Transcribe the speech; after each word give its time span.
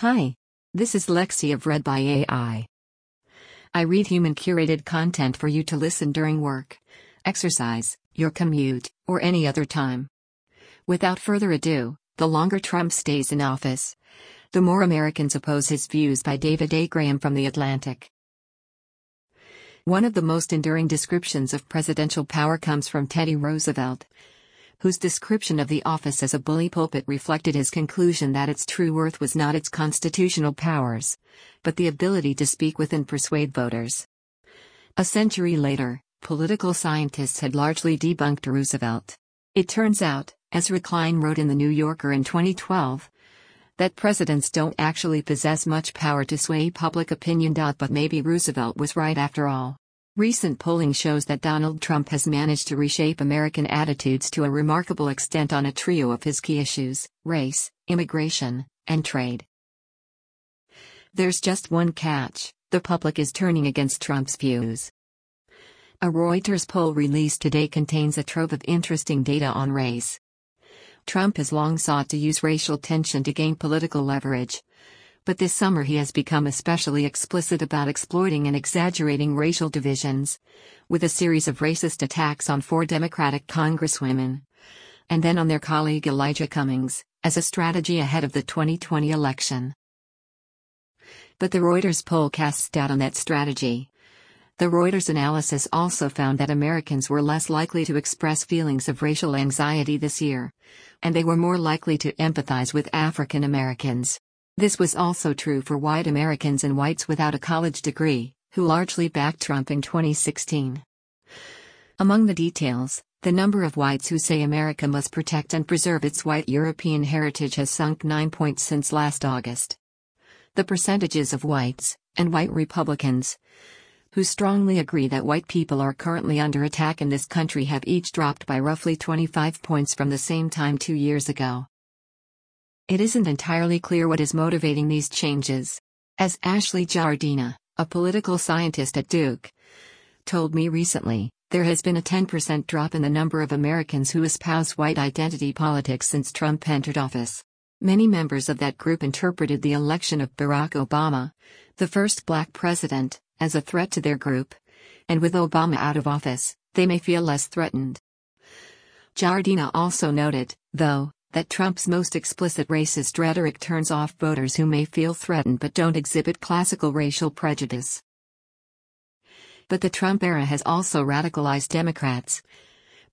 Hi. 0.00 0.34
This 0.72 0.94
is 0.94 1.08
Lexi 1.08 1.52
of 1.52 1.66
Read 1.66 1.84
by 1.84 1.98
AI. 1.98 2.66
I 3.74 3.82
read 3.82 4.06
human 4.06 4.34
curated 4.34 4.86
content 4.86 5.36
for 5.36 5.46
you 5.46 5.62
to 5.64 5.76
listen 5.76 6.10
during 6.10 6.40
work, 6.40 6.78
exercise, 7.26 7.98
your 8.14 8.30
commute, 8.30 8.90
or 9.06 9.20
any 9.20 9.46
other 9.46 9.66
time. 9.66 10.08
Without 10.86 11.18
further 11.18 11.52
ado, 11.52 11.98
the 12.16 12.26
longer 12.26 12.58
Trump 12.58 12.92
stays 12.92 13.30
in 13.30 13.42
office, 13.42 13.94
the 14.52 14.62
more 14.62 14.80
Americans 14.80 15.34
oppose 15.34 15.68
his 15.68 15.86
views 15.86 16.22
by 16.22 16.38
David 16.38 16.72
A. 16.72 16.88
Graham 16.88 17.18
from 17.18 17.34
The 17.34 17.44
Atlantic. 17.44 18.10
One 19.84 20.06
of 20.06 20.14
the 20.14 20.22
most 20.22 20.54
enduring 20.54 20.88
descriptions 20.88 21.52
of 21.52 21.68
presidential 21.68 22.24
power 22.24 22.56
comes 22.56 22.88
from 22.88 23.06
Teddy 23.06 23.36
Roosevelt, 23.36 24.06
whose 24.80 24.98
description 24.98 25.60
of 25.60 25.68
the 25.68 25.82
office 25.84 26.22
as 26.22 26.34
a 26.34 26.38
bully 26.38 26.68
pulpit 26.68 27.04
reflected 27.06 27.54
his 27.54 27.70
conclusion 27.70 28.32
that 28.32 28.48
its 28.48 28.66
true 28.66 28.92
worth 28.92 29.20
was 29.20 29.36
not 29.36 29.54
its 29.54 29.68
constitutional 29.68 30.52
powers, 30.52 31.18
but 31.62 31.76
the 31.76 31.86
ability 31.86 32.34
to 32.34 32.46
speak 32.46 32.78
with 32.78 32.92
and 32.92 33.06
persuade 33.06 33.52
voters. 33.54 34.06
A 34.96 35.04
century 35.04 35.56
later, 35.56 36.02
political 36.22 36.74
scientists 36.74 37.40
had 37.40 37.54
largely 37.54 37.98
debunked 37.98 38.46
Roosevelt. 38.46 39.14
It 39.54 39.68
turns 39.68 40.00
out, 40.00 40.34
as 40.52 40.70
Klein 40.82 41.20
wrote 41.20 41.38
in 41.38 41.48
The 41.48 41.54
New 41.54 41.68
Yorker 41.68 42.12
in 42.12 42.24
2012, 42.24 43.10
that 43.76 43.96
presidents 43.96 44.50
don't 44.50 44.74
actually 44.78 45.22
possess 45.22 45.66
much 45.66 45.94
power 45.94 46.24
to 46.24 46.36
sway 46.36 46.70
public 46.70 47.10
opinion. 47.10 47.54
But 47.54 47.90
maybe 47.90 48.20
Roosevelt 48.20 48.76
was 48.76 48.96
right 48.96 49.16
after 49.16 49.48
all. 49.48 49.76
Recent 50.16 50.58
polling 50.58 50.92
shows 50.92 51.26
that 51.26 51.40
Donald 51.40 51.80
Trump 51.80 52.08
has 52.08 52.26
managed 52.26 52.66
to 52.68 52.76
reshape 52.76 53.20
American 53.20 53.64
attitudes 53.68 54.28
to 54.32 54.42
a 54.42 54.50
remarkable 54.50 55.06
extent 55.06 55.52
on 55.52 55.66
a 55.66 55.72
trio 55.72 56.10
of 56.10 56.24
his 56.24 56.40
key 56.40 56.58
issues 56.58 57.08
race, 57.24 57.70
immigration, 57.86 58.66
and 58.88 59.04
trade. 59.04 59.46
There's 61.14 61.40
just 61.40 61.70
one 61.70 61.92
catch 61.92 62.52
the 62.72 62.80
public 62.80 63.20
is 63.20 63.30
turning 63.30 63.68
against 63.68 64.02
Trump's 64.02 64.34
views. 64.34 64.90
A 66.02 66.08
Reuters 66.08 66.66
poll 66.66 66.92
released 66.92 67.40
today 67.40 67.68
contains 67.68 68.18
a 68.18 68.24
trove 68.24 68.52
of 68.52 68.62
interesting 68.66 69.22
data 69.22 69.46
on 69.46 69.70
race. 69.70 70.18
Trump 71.06 71.36
has 71.36 71.52
long 71.52 71.78
sought 71.78 72.08
to 72.08 72.16
use 72.16 72.42
racial 72.42 72.78
tension 72.78 73.22
to 73.22 73.32
gain 73.32 73.54
political 73.54 74.02
leverage, 74.02 74.60
but 75.24 75.38
this 75.38 75.54
summer 75.54 75.82
he 75.82 75.96
has 75.96 76.10
become 76.10 76.46
especially 76.46 77.04
explicit 77.04 77.60
about 77.62 77.88
exploiting 77.88 78.46
and 78.46 78.56
exaggerating 78.56 79.36
racial 79.36 79.68
divisions, 79.68 80.38
with 80.88 81.04
a 81.04 81.08
series 81.08 81.46
of 81.46 81.58
racist 81.58 82.02
attacks 82.02 82.48
on 82.48 82.60
four 82.60 82.84
Democratic 82.84 83.46
congresswomen, 83.46 84.42
and 85.08 85.22
then 85.22 85.38
on 85.38 85.48
their 85.48 85.58
colleague 85.58 86.06
Elijah 86.06 86.46
Cummings, 86.46 87.04
as 87.22 87.36
a 87.36 87.42
strategy 87.42 87.98
ahead 87.98 88.24
of 88.24 88.32
the 88.32 88.42
2020 88.42 89.10
election. 89.10 89.74
But 91.38 91.50
the 91.50 91.58
Reuters 91.58 92.04
poll 92.04 92.30
casts 92.30 92.68
doubt 92.70 92.90
on 92.90 92.98
that 92.98 93.16
strategy. 93.16 93.90
The 94.58 94.66
Reuters 94.66 95.08
analysis 95.08 95.66
also 95.72 96.08
found 96.08 96.38
that 96.38 96.50
Americans 96.50 97.08
were 97.08 97.22
less 97.22 97.48
likely 97.48 97.84
to 97.86 97.96
express 97.96 98.44
feelings 98.44 98.88
of 98.88 99.00
racial 99.00 99.34
anxiety 99.34 99.96
this 99.96 100.20
year, 100.20 100.52
and 101.02 101.14
they 101.14 101.24
were 101.24 101.36
more 101.36 101.58
likely 101.58 101.96
to 101.98 102.12
empathize 102.14 102.74
with 102.74 102.88
African 102.92 103.42
Americans. 103.42 104.20
This 104.56 104.78
was 104.78 104.94
also 104.94 105.32
true 105.32 105.62
for 105.62 105.78
white 105.78 106.06
Americans 106.06 106.64
and 106.64 106.76
whites 106.76 107.08
without 107.08 107.34
a 107.34 107.38
college 107.38 107.82
degree, 107.82 108.34
who 108.52 108.66
largely 108.66 109.08
backed 109.08 109.40
Trump 109.40 109.70
in 109.70 109.80
2016. 109.80 110.82
Among 111.98 112.26
the 112.26 112.34
details, 112.34 113.02
the 113.22 113.32
number 113.32 113.62
of 113.62 113.76
whites 113.76 114.08
who 114.08 114.18
say 114.18 114.42
America 114.42 114.88
must 114.88 115.12
protect 115.12 115.54
and 115.54 115.68
preserve 115.68 116.04
its 116.04 116.24
white 116.24 116.48
European 116.48 117.04
heritage 117.04 117.54
has 117.56 117.70
sunk 117.70 118.02
9 118.02 118.30
points 118.30 118.62
since 118.62 118.92
last 118.92 119.24
August. 119.24 119.76
The 120.56 120.64
percentages 120.64 121.32
of 121.32 121.44
whites, 121.44 121.96
and 122.16 122.32
white 122.32 122.50
Republicans, 122.50 123.38
who 124.14 124.24
strongly 124.24 124.78
agree 124.78 125.06
that 125.06 125.24
white 125.24 125.46
people 125.46 125.80
are 125.80 125.94
currently 125.94 126.40
under 126.40 126.64
attack 126.64 127.00
in 127.00 127.10
this 127.10 127.26
country 127.26 127.66
have 127.66 127.84
each 127.86 128.10
dropped 128.10 128.44
by 128.46 128.58
roughly 128.58 128.96
25 128.96 129.62
points 129.62 129.94
from 129.94 130.10
the 130.10 130.18
same 130.18 130.50
time 130.50 130.76
two 130.76 130.94
years 130.94 131.28
ago. 131.28 131.66
It 132.90 133.00
isn't 133.00 133.28
entirely 133.28 133.78
clear 133.78 134.08
what 134.08 134.18
is 134.18 134.34
motivating 134.34 134.88
these 134.88 135.08
changes. 135.08 135.80
As 136.18 136.40
Ashley 136.42 136.84
Jardina, 136.84 137.54
a 137.76 137.86
political 137.86 138.36
scientist 138.36 138.98
at 138.98 139.06
Duke, 139.06 139.52
told 140.26 140.56
me 140.56 140.68
recently, 140.68 141.30
there 141.52 141.62
has 141.62 141.82
been 141.82 141.98
a 141.98 142.02
10% 142.02 142.66
drop 142.66 142.96
in 142.96 143.02
the 143.02 143.08
number 143.08 143.42
of 143.42 143.52
Americans 143.52 144.10
who 144.10 144.24
espouse 144.24 144.76
white 144.76 144.98
identity 144.98 145.52
politics 145.52 146.08
since 146.08 146.32
Trump 146.32 146.68
entered 146.68 146.98
office. 146.98 147.44
Many 147.80 148.08
members 148.08 148.48
of 148.48 148.58
that 148.58 148.76
group 148.76 149.04
interpreted 149.04 149.62
the 149.62 149.74
election 149.74 150.20
of 150.20 150.34
Barack 150.34 150.70
Obama, 150.70 151.30
the 151.76 151.86
first 151.86 152.26
black 152.26 152.52
president, 152.52 153.20
as 153.38 153.54
a 153.54 153.60
threat 153.60 153.92
to 153.92 154.00
their 154.00 154.18
group. 154.18 154.52
And 155.08 155.20
with 155.20 155.34
Obama 155.34 155.76
out 155.76 155.96
of 155.96 156.08
office, 156.08 156.56
they 156.74 156.86
may 156.86 156.98
feel 156.98 157.22
less 157.22 157.46
threatened. 157.46 158.00
Jardina 159.14 159.70
also 159.74 160.10
noted, 160.10 160.56
though, 160.72 161.12
that 161.32 161.48
Trump's 161.48 161.86
most 161.86 162.16
explicit 162.16 162.66
racist 162.68 163.18
rhetoric 163.18 163.60
turns 163.60 163.90
off 163.90 164.16
voters 164.18 164.56
who 164.56 164.66
may 164.66 164.84
feel 164.84 165.14
threatened 165.14 165.60
but 165.60 165.74
don't 165.74 165.96
exhibit 165.96 166.40
classical 166.40 166.92
racial 166.92 167.30
prejudice. 167.30 168.02
But 169.68 169.80
the 169.80 169.90
Trump 169.90 170.24
era 170.24 170.44
has 170.44 170.62
also 170.66 171.04
radicalized 171.04 171.68
Democrats, 171.68 172.42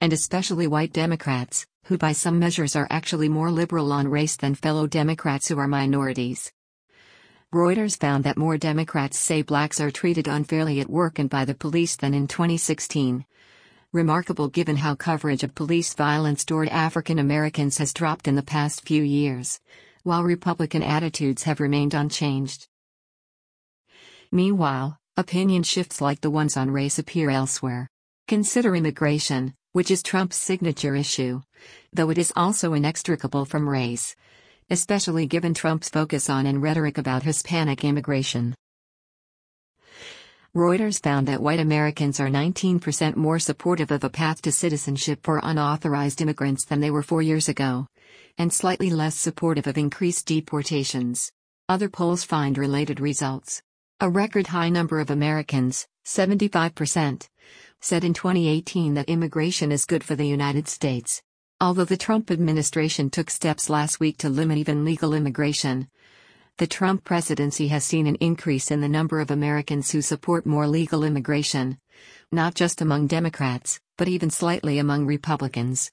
and 0.02 0.12
especially 0.12 0.66
white 0.66 0.94
Democrats, 0.94 1.68
who 1.86 1.98
by 1.98 2.12
some 2.12 2.40
measures 2.40 2.76
are 2.76 2.88
actually 2.90 3.30
more 3.30 3.52
liberal 3.52 3.92
on 3.92 4.08
race 4.08 4.36
than 4.36 4.56
fellow 4.56 4.88
Democrats 4.88 5.48
who 5.48 5.60
are 5.60 5.68
minorities. 5.68 6.52
Reuters 7.54 7.98
found 7.98 8.24
that 8.24 8.38
more 8.38 8.58
Democrats 8.58 9.20
say 9.20 9.44
blacks 9.44 9.80
are 9.80 9.92
treated 9.92 10.28
unfairly 10.28 10.80
at 10.80 10.90
work 10.90 11.20
and 11.20 11.30
by 11.30 11.46
the 11.46 11.54
police 11.54 11.96
than 11.96 12.14
in 12.14 12.28
2016 12.28 13.26
remarkable 13.94 14.50
given 14.50 14.76
how 14.76 14.94
coverage 14.96 15.44
of 15.44 15.56
police 15.56 15.94
violence 15.94 16.44
toward 16.44 16.68
African 16.68 17.20
Americans 17.20 17.78
has 17.78 17.94
dropped 17.94 18.28
in 18.28 18.36
the 18.36 18.44
past 18.44 18.86
few 18.86 19.02
years, 19.02 19.62
while 20.04 20.24
Republican 20.24 20.84
attitudes 20.84 21.44
have 21.44 21.62
remained 21.62 21.94
unchanged. 21.94 22.68
Meanwhile, 24.30 24.98
opinion 25.16 25.64
shifts 25.64 26.02
like 26.02 26.20
the 26.20 26.30
ones 26.30 26.58
on 26.58 26.70
race 26.70 27.00
appear 27.00 27.30
elsewhere. 27.30 27.88
Consider 28.28 28.76
immigration, 28.76 29.54
which 29.72 29.90
is 29.90 30.04
Trump's 30.04 30.36
signature 30.36 30.96
issue, 30.96 31.42
though 31.94 32.10
it 32.10 32.18
is 32.18 32.34
also 32.36 32.74
inextricable 32.74 33.46
from 33.46 33.70
race, 33.70 34.18
especially 34.70 35.28
given 35.28 35.54
Trump's 35.54 35.88
focus 35.90 36.30
on 36.30 36.46
and 36.46 36.62
rhetoric 36.62 36.98
about 36.98 37.24
Hispanic 37.24 37.86
immigration. 37.86 38.54
Reuters 40.58 41.00
found 41.00 41.28
that 41.28 41.44
white 41.44 41.60
Americans 41.60 42.20
are 42.20 42.30
19% 42.30 43.16
more 43.16 43.38
supportive 43.38 43.92
of 43.92 44.04
a 44.04 44.10
path 44.10 44.42
to 44.42 44.52
citizenship 44.52 45.20
for 45.22 45.40
unauthorized 45.44 46.20
immigrants 46.20 46.66
than 46.66 46.80
they 46.80 46.90
were 46.90 47.04
four 47.04 47.22
years 47.22 47.48
ago, 47.48 47.86
and 48.40 48.52
slightly 48.52 48.90
less 48.90 49.16
supportive 49.16 49.68
of 49.68 49.78
increased 49.78 50.26
deportations. 50.26 51.32
Other 51.70 51.90
polls 51.90 52.24
find 52.24 52.58
related 52.58 53.00
results. 53.00 53.62
A 54.00 54.10
record 54.10 54.48
high 54.48 54.70
number 54.70 55.00
of 55.00 55.12
Americans, 55.12 55.86
75%, 56.06 57.30
said 57.80 58.04
in 58.04 58.16
2018 58.16 58.96
that 58.96 59.10
immigration 59.10 59.72
is 59.72 59.86
good 59.86 60.04
for 60.04 60.16
the 60.16 60.26
United 60.26 60.68
States. 60.68 61.22
Although 61.62 61.86
the 61.86 61.98
Trump 61.98 62.32
administration 62.32 63.12
took 63.12 63.30
steps 63.30 63.70
last 63.70 64.00
week 64.00 64.18
to 64.18 64.30
limit 64.30 64.58
even 64.58 64.84
legal 64.84 65.14
immigration, 65.14 65.88
the 66.58 66.66
Trump 66.66 67.04
presidency 67.04 67.68
has 67.68 67.84
seen 67.84 68.08
an 68.08 68.16
increase 68.16 68.72
in 68.72 68.82
the 68.82 68.90
number 68.90 69.20
of 69.20 69.30
Americans 69.30 69.92
who 69.92 70.02
support 70.02 70.44
more 70.44 70.66
legal 70.66 71.04
immigration. 71.04 71.78
Not 72.32 72.56
just 72.56 72.82
among 72.82 73.06
Democrats, 73.06 73.80
but 73.96 74.08
even 74.08 74.32
slightly 74.32 74.80
among 74.80 75.06
Republicans. 75.06 75.92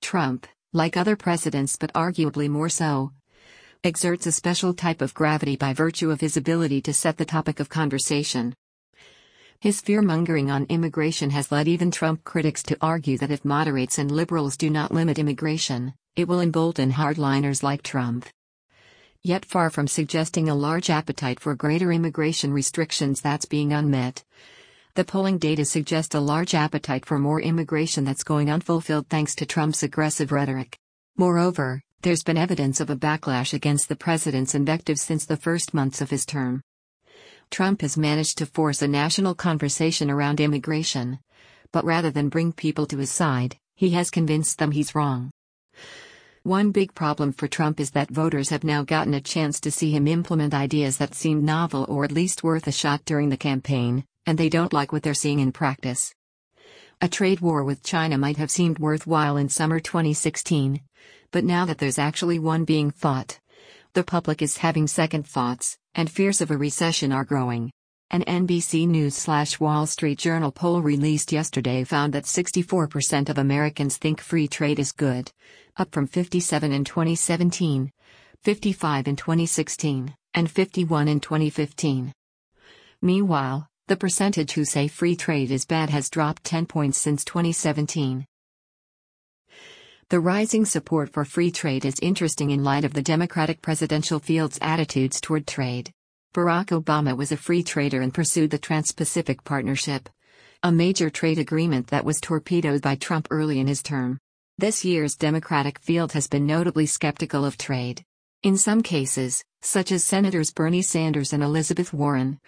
Trump, 0.00 0.46
like 0.72 0.96
other 0.96 1.16
presidents 1.16 1.76
but 1.76 1.92
arguably 1.94 2.48
more 2.48 2.68
so, 2.68 3.10
exerts 3.82 4.26
a 4.26 4.32
special 4.32 4.72
type 4.72 5.02
of 5.02 5.14
gravity 5.14 5.56
by 5.56 5.72
virtue 5.72 6.12
of 6.12 6.20
his 6.20 6.36
ability 6.36 6.80
to 6.82 6.94
set 6.94 7.16
the 7.16 7.24
topic 7.24 7.58
of 7.58 7.68
conversation. 7.68 8.54
His 9.58 9.80
fear 9.80 10.00
mongering 10.00 10.48
on 10.48 10.66
immigration 10.68 11.30
has 11.30 11.50
led 11.50 11.66
even 11.66 11.90
Trump 11.90 12.22
critics 12.22 12.62
to 12.64 12.78
argue 12.80 13.18
that 13.18 13.32
if 13.32 13.44
moderates 13.44 13.98
and 13.98 14.12
liberals 14.12 14.56
do 14.56 14.70
not 14.70 14.92
limit 14.92 15.18
immigration, 15.18 15.94
it 16.14 16.28
will 16.28 16.40
embolden 16.40 16.92
hardliners 16.92 17.64
like 17.64 17.82
Trump 17.82 18.26
yet 19.24 19.44
far 19.44 19.70
from 19.70 19.86
suggesting 19.86 20.48
a 20.48 20.54
large 20.54 20.90
appetite 20.90 21.38
for 21.38 21.54
greater 21.54 21.92
immigration 21.92 22.52
restrictions 22.52 23.20
that's 23.20 23.44
being 23.44 23.72
unmet. 23.72 24.24
The 24.94 25.04
polling 25.04 25.38
data 25.38 25.64
suggest 25.64 26.14
a 26.14 26.20
large 26.20 26.54
appetite 26.54 27.06
for 27.06 27.18
more 27.18 27.40
immigration 27.40 28.04
that's 28.04 28.24
going 28.24 28.50
unfulfilled 28.50 29.08
thanks 29.08 29.34
to 29.36 29.46
Trump's 29.46 29.82
aggressive 29.82 30.32
rhetoric. 30.32 30.76
Moreover, 31.16 31.82
there's 32.02 32.24
been 32.24 32.36
evidence 32.36 32.80
of 32.80 32.90
a 32.90 32.96
backlash 32.96 33.54
against 33.54 33.88
the 33.88 33.96
president's 33.96 34.56
invectives 34.56 35.02
since 35.02 35.24
the 35.24 35.36
first 35.36 35.72
months 35.72 36.00
of 36.00 36.10
his 36.10 36.26
term. 36.26 36.60
Trump 37.50 37.82
has 37.82 37.96
managed 37.96 38.38
to 38.38 38.46
force 38.46 38.82
a 38.82 38.88
national 38.88 39.34
conversation 39.36 40.10
around 40.10 40.40
immigration. 40.40 41.20
But 41.70 41.84
rather 41.84 42.10
than 42.10 42.28
bring 42.28 42.52
people 42.52 42.86
to 42.86 42.98
his 42.98 43.10
side, 43.10 43.56
he 43.76 43.90
has 43.90 44.10
convinced 44.10 44.58
them 44.58 44.72
he's 44.72 44.94
wrong. 44.94 45.30
One 46.44 46.72
big 46.72 46.92
problem 46.92 47.32
for 47.32 47.46
Trump 47.46 47.78
is 47.78 47.92
that 47.92 48.10
voters 48.10 48.48
have 48.48 48.64
now 48.64 48.82
gotten 48.82 49.14
a 49.14 49.20
chance 49.20 49.60
to 49.60 49.70
see 49.70 49.92
him 49.92 50.08
implement 50.08 50.52
ideas 50.52 50.96
that 50.96 51.14
seemed 51.14 51.44
novel 51.44 51.86
or 51.88 52.04
at 52.04 52.10
least 52.10 52.42
worth 52.42 52.66
a 52.66 52.72
shot 52.72 53.04
during 53.04 53.28
the 53.28 53.36
campaign, 53.36 54.04
and 54.26 54.36
they 54.36 54.48
don't 54.48 54.72
like 54.72 54.90
what 54.90 55.04
they're 55.04 55.14
seeing 55.14 55.38
in 55.38 55.52
practice. 55.52 56.12
A 57.00 57.06
trade 57.08 57.38
war 57.38 57.62
with 57.62 57.84
China 57.84 58.18
might 58.18 58.38
have 58.38 58.50
seemed 58.50 58.80
worthwhile 58.80 59.36
in 59.36 59.48
summer 59.48 59.78
2016, 59.78 60.80
but 61.30 61.44
now 61.44 61.64
that 61.64 61.78
there's 61.78 61.98
actually 61.98 62.40
one 62.40 62.64
being 62.64 62.90
fought, 62.90 63.38
the 63.92 64.02
public 64.02 64.42
is 64.42 64.56
having 64.56 64.88
second 64.88 65.24
thoughts, 65.24 65.78
and 65.94 66.10
fears 66.10 66.40
of 66.40 66.50
a 66.50 66.56
recession 66.56 67.12
are 67.12 67.24
growing. 67.24 67.70
An 68.14 68.24
NBC 68.24 68.86
News 68.86 69.14
slash 69.14 69.58
Wall 69.58 69.86
Street 69.86 70.18
Journal 70.18 70.52
poll 70.52 70.82
released 70.82 71.32
yesterday 71.32 71.82
found 71.82 72.12
that 72.12 72.24
64% 72.24 73.30
of 73.30 73.38
Americans 73.38 73.96
think 73.96 74.20
free 74.20 74.46
trade 74.46 74.78
is 74.78 74.92
good, 74.92 75.32
up 75.78 75.92
from 75.92 76.06
57 76.06 76.72
in 76.72 76.84
2017, 76.84 77.90
55 78.42 79.08
in 79.08 79.16
2016, 79.16 80.14
and 80.34 80.50
51 80.50 81.08
in 81.08 81.20
2015. 81.20 82.12
Meanwhile, 83.00 83.66
the 83.88 83.96
percentage 83.96 84.52
who 84.52 84.66
say 84.66 84.88
free 84.88 85.16
trade 85.16 85.50
is 85.50 85.64
bad 85.64 85.88
has 85.88 86.10
dropped 86.10 86.44
10 86.44 86.66
points 86.66 86.98
since 86.98 87.24
2017. 87.24 88.26
The 90.10 90.20
rising 90.20 90.66
support 90.66 91.08
for 91.08 91.24
free 91.24 91.50
trade 91.50 91.86
is 91.86 91.98
interesting 92.02 92.50
in 92.50 92.62
light 92.62 92.84
of 92.84 92.92
the 92.92 93.00
Democratic 93.00 93.62
presidential 93.62 94.18
field's 94.18 94.58
attitudes 94.60 95.18
toward 95.18 95.46
trade. 95.46 95.92
Barack 96.34 96.68
Obama 96.68 97.14
was 97.14 97.30
a 97.30 97.36
free 97.36 97.62
trader 97.62 98.00
and 98.00 98.14
pursued 98.14 98.50
the 98.50 98.58
Trans 98.58 98.90
Pacific 98.90 99.44
Partnership, 99.44 100.08
a 100.62 100.72
major 100.72 101.10
trade 101.10 101.38
agreement 101.38 101.88
that 101.88 102.06
was 102.06 102.22
torpedoed 102.22 102.80
by 102.80 102.94
Trump 102.94 103.28
early 103.30 103.60
in 103.60 103.66
his 103.66 103.82
term. 103.82 104.18
This 104.56 104.82
year's 104.82 105.14
Democratic 105.14 105.78
field 105.80 106.12
has 106.12 106.28
been 106.28 106.46
notably 106.46 106.86
skeptical 106.86 107.44
of 107.44 107.58
trade. 107.58 108.02
In 108.42 108.56
some 108.56 108.82
cases, 108.82 109.44
such 109.60 109.92
as 109.92 110.04
Senators 110.04 110.50
Bernie 110.50 110.80
Sanders 110.80 111.34
and 111.34 111.42
Elizabeth 111.42 111.92
Warren, 111.92 112.38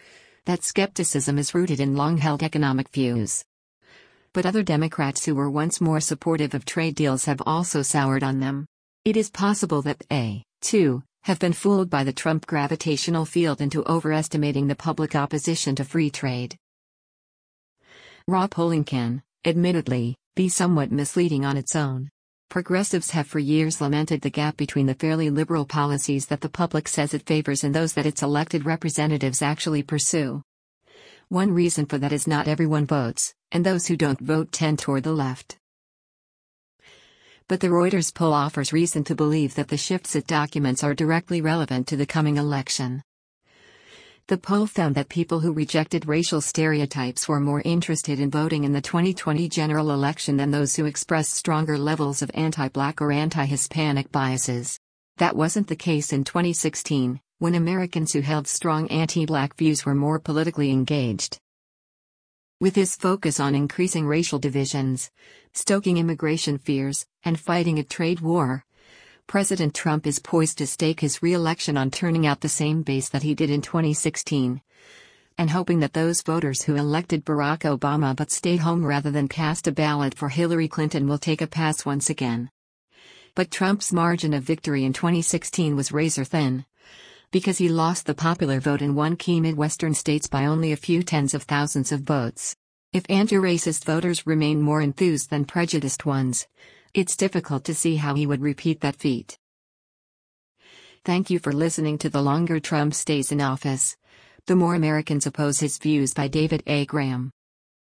that 0.47 0.65
skepticism 0.65 1.37
is 1.37 1.55
rooted 1.55 1.79
in 1.79 1.95
long 1.95 2.17
held 2.17 2.43
economic 2.43 2.89
views. 2.89 3.45
But 4.33 4.47
other 4.47 4.63
Democrats 4.63 5.27
who 5.27 5.35
were 5.35 5.51
once 5.51 5.83
more 5.83 6.01
supportive 6.01 6.55
of 6.55 6.65
trade 6.65 6.95
deals 6.95 7.27
have 7.27 7.43
also 7.45 7.83
soured 7.83 8.23
on 8.23 8.41
them. 8.41 8.65
It 9.05 9.19
is 9.19 9.29
possible 9.29 9.83
that 9.83 10.03
they, 10.09 10.43
too, 10.63 11.03
have 11.25 11.39
been 11.39 11.55
fooled 11.55 11.89
by 11.89 12.05
the 12.05 12.13
Trump 12.13 12.47
gravitational 12.47 13.25
field 13.25 13.63
into 13.63 13.83
overestimating 13.87 14.69
the 14.69 14.77
public 14.77 15.17
opposition 15.17 15.75
to 15.75 15.83
free 15.83 16.11
trade. 16.11 16.55
Raw 18.29 18.47
polling 18.47 18.85
can, 18.85 19.23
admittedly, 19.43 20.17
be 20.37 20.51
somewhat 20.51 20.93
misleading 20.93 21.47
on 21.47 21.57
its 21.57 21.75
own. 21.75 22.11
Progressives 22.51 23.11
have 23.13 23.27
for 23.27 23.39
years 23.39 23.81
lamented 23.81 24.21
the 24.21 24.29
gap 24.29 24.59
between 24.59 24.85
the 24.85 24.95
fairly 24.95 25.31
liberal 25.31 25.65
policies 25.65 26.27
that 26.27 26.43
the 26.43 26.49
public 26.51 26.87
says 26.87 27.15
it 27.15 27.27
favors 27.27 27.65
and 27.65 27.75
those 27.75 27.95
that 27.95 28.07
its 28.07 28.23
elected 28.23 28.67
representatives 28.67 29.41
actually 29.41 29.83
pursue. 29.83 30.43
One 31.31 31.53
reason 31.53 31.87
for 31.87 31.97
that 31.97 32.13
is 32.13 32.27
not 32.27 32.49
everyone 32.49 32.85
votes, 32.85 33.35
and 33.51 33.65
those 33.65 33.87
who 33.87 33.97
don't 33.97 34.21
vote 34.21 34.53
tend 34.53 34.79
toward 34.79 35.05
the 35.05 35.13
left 35.13 35.57
but 37.49 37.61
the 37.61 37.69
Reuters 37.69 38.13
poll 38.15 38.33
offers 38.33 38.73
reason 38.73 39.05
to 39.05 39.15
believe 39.15 39.55
that 39.55 39.69
the 39.69 39.77
shifts 39.77 40.17
it 40.17 40.27
documents 40.27 40.83
are 40.83 40.95
directly 40.95 41.41
relevant 41.41 41.87
to 41.89 41.97
the 41.97 42.07
coming 42.07 42.37
election. 42.39 43.03
The 44.27 44.39
poll 44.39 44.67
found 44.67 44.95
that 44.95 45.11
people 45.11 45.41
who 45.41 45.53
rejected 45.53 46.09
racial 46.09 46.41
stereotypes 46.41 47.29
were 47.29 47.41
more 47.41 47.61
interested 47.63 48.19
in 48.19 48.31
voting 48.31 48.65
in 48.65 48.73
the 48.73 48.81
2020 48.81 49.51
general 49.51 49.91
election 49.91 50.39
than 50.39 50.51
those 50.51 50.75
who 50.75 50.87
expressed 50.87 51.35
stronger 51.35 51.77
levels 51.77 52.23
of 52.23 52.31
anti 52.33 52.69
black 52.69 53.03
or 53.03 53.13
anti 53.13 53.45
Hispanic 53.45 54.11
biases. 54.11 54.81
That 55.19 55.37
wasn't 55.37 55.69
the 55.69 55.77
case 55.77 56.15
in 56.15 56.25
2016, 56.25 57.21
when 57.39 57.55
Americans 57.55 58.15
who 58.15 58.23
held 58.23 58.49
strong 58.49 58.89
anti 58.89 59.27
black 59.27 59.55
views 59.59 59.85
were 59.85 59.95
more 59.95 60.19
politically 60.19 60.71
engaged. 60.71 61.39
With 62.65 62.77
his 62.77 62.97
focus 62.97 63.41
on 63.41 63.55
increasing 63.55 64.07
racial 64.07 64.39
divisions, 64.39 65.11
stoking 65.53 65.99
immigration 65.99 66.57
fears, 66.57 67.05
and 67.23 67.39
fighting 67.39 67.79
a 67.79 67.85
trade 67.85 68.21
war, 68.21 68.65
President 69.27 69.75
Trump 69.75 70.07
is 70.07 70.19
poised 70.19 70.57
to 70.57 70.67
stake 70.67 71.01
his 71.01 71.23
re 71.23 71.35
election 71.35 71.77
on 71.77 71.91
turning 71.91 72.27
out 72.27 72.41
the 72.41 72.49
same 72.49 72.81
base 72.81 73.11
that 73.11 73.23
he 73.23 73.35
did 73.35 73.51
in 73.51 73.61
2016. 73.61 74.63
And 75.37 75.51
hoping 75.51 75.81
that 75.81 75.93
those 75.93 76.23
voters 76.23 76.63
who 76.63 76.75
elected 76.75 77.27
Barack 77.27 77.69
Obama 77.69 78.17
but 78.17 78.31
stayed 78.31 78.61
home 78.61 78.87
rather 78.87 79.11
than 79.11 79.29
cast 79.29 79.67
a 79.67 79.71
ballot 79.71 80.15
for 80.15 80.31
Hillary 80.31 80.67
Clinton 80.67 81.07
will 81.07 81.19
take 81.19 81.43
a 81.43 81.47
pass 81.47 81.85
once 81.85 82.09
again. 82.09 82.49
But 83.35 83.51
Trump's 83.51 83.93
margin 83.93 84.33
of 84.33 84.43
victory 84.43 84.85
in 84.85 84.95
2016 84.95 85.77
was 85.77 85.93
razor 85.93 86.25
thin 86.25 86.65
because 87.35 87.59
he 87.59 87.69
lost 87.69 88.07
the 88.07 88.15
popular 88.15 88.61
vote 88.61 88.81
in 88.81 88.95
one 88.95 89.17
key 89.17 89.41
Midwestern 89.41 89.93
states 89.93 90.29
by 90.29 90.47
only 90.47 90.71
a 90.71 90.77
few 90.77 91.03
tens 91.03 91.35
of 91.35 91.43
thousands 91.43 91.91
of 91.91 92.03
votes. 92.03 92.55
If 92.93 93.05
anti 93.09 93.35
racist 93.35 93.85
voters 93.85 94.25
remain 94.25 94.63
more 94.63 94.81
enthused 94.81 95.31
than 95.31 95.45
prejudiced 95.45 96.07
ones, 96.07 96.47
it's 96.95 97.17
difficult 97.17 97.65
to 97.65 97.75
see 97.75 97.97
how 97.97 98.15
he 98.15 98.25
would 98.25 98.41
repeat 98.41 98.83
that 98.83 98.95
feat. 98.95 99.37
Thank 101.05 101.29
you 101.29 101.41
for 101.41 101.53
listening 101.53 101.99
to 101.99 102.09
The 102.09 102.23
Longer 102.23 102.61
Trump 102.61 102.95
Stays 102.95 103.33
in 103.33 103.41
Office, 103.41 103.97
The 104.47 104.55
More 104.55 104.77
Americans 104.77 105.27
Oppose 105.27 105.59
His 105.59 105.79
Views 105.79 106.15
by 106.15 106.29
David 106.29 106.63
A. 106.69 106.87
Graham. 106.87 107.33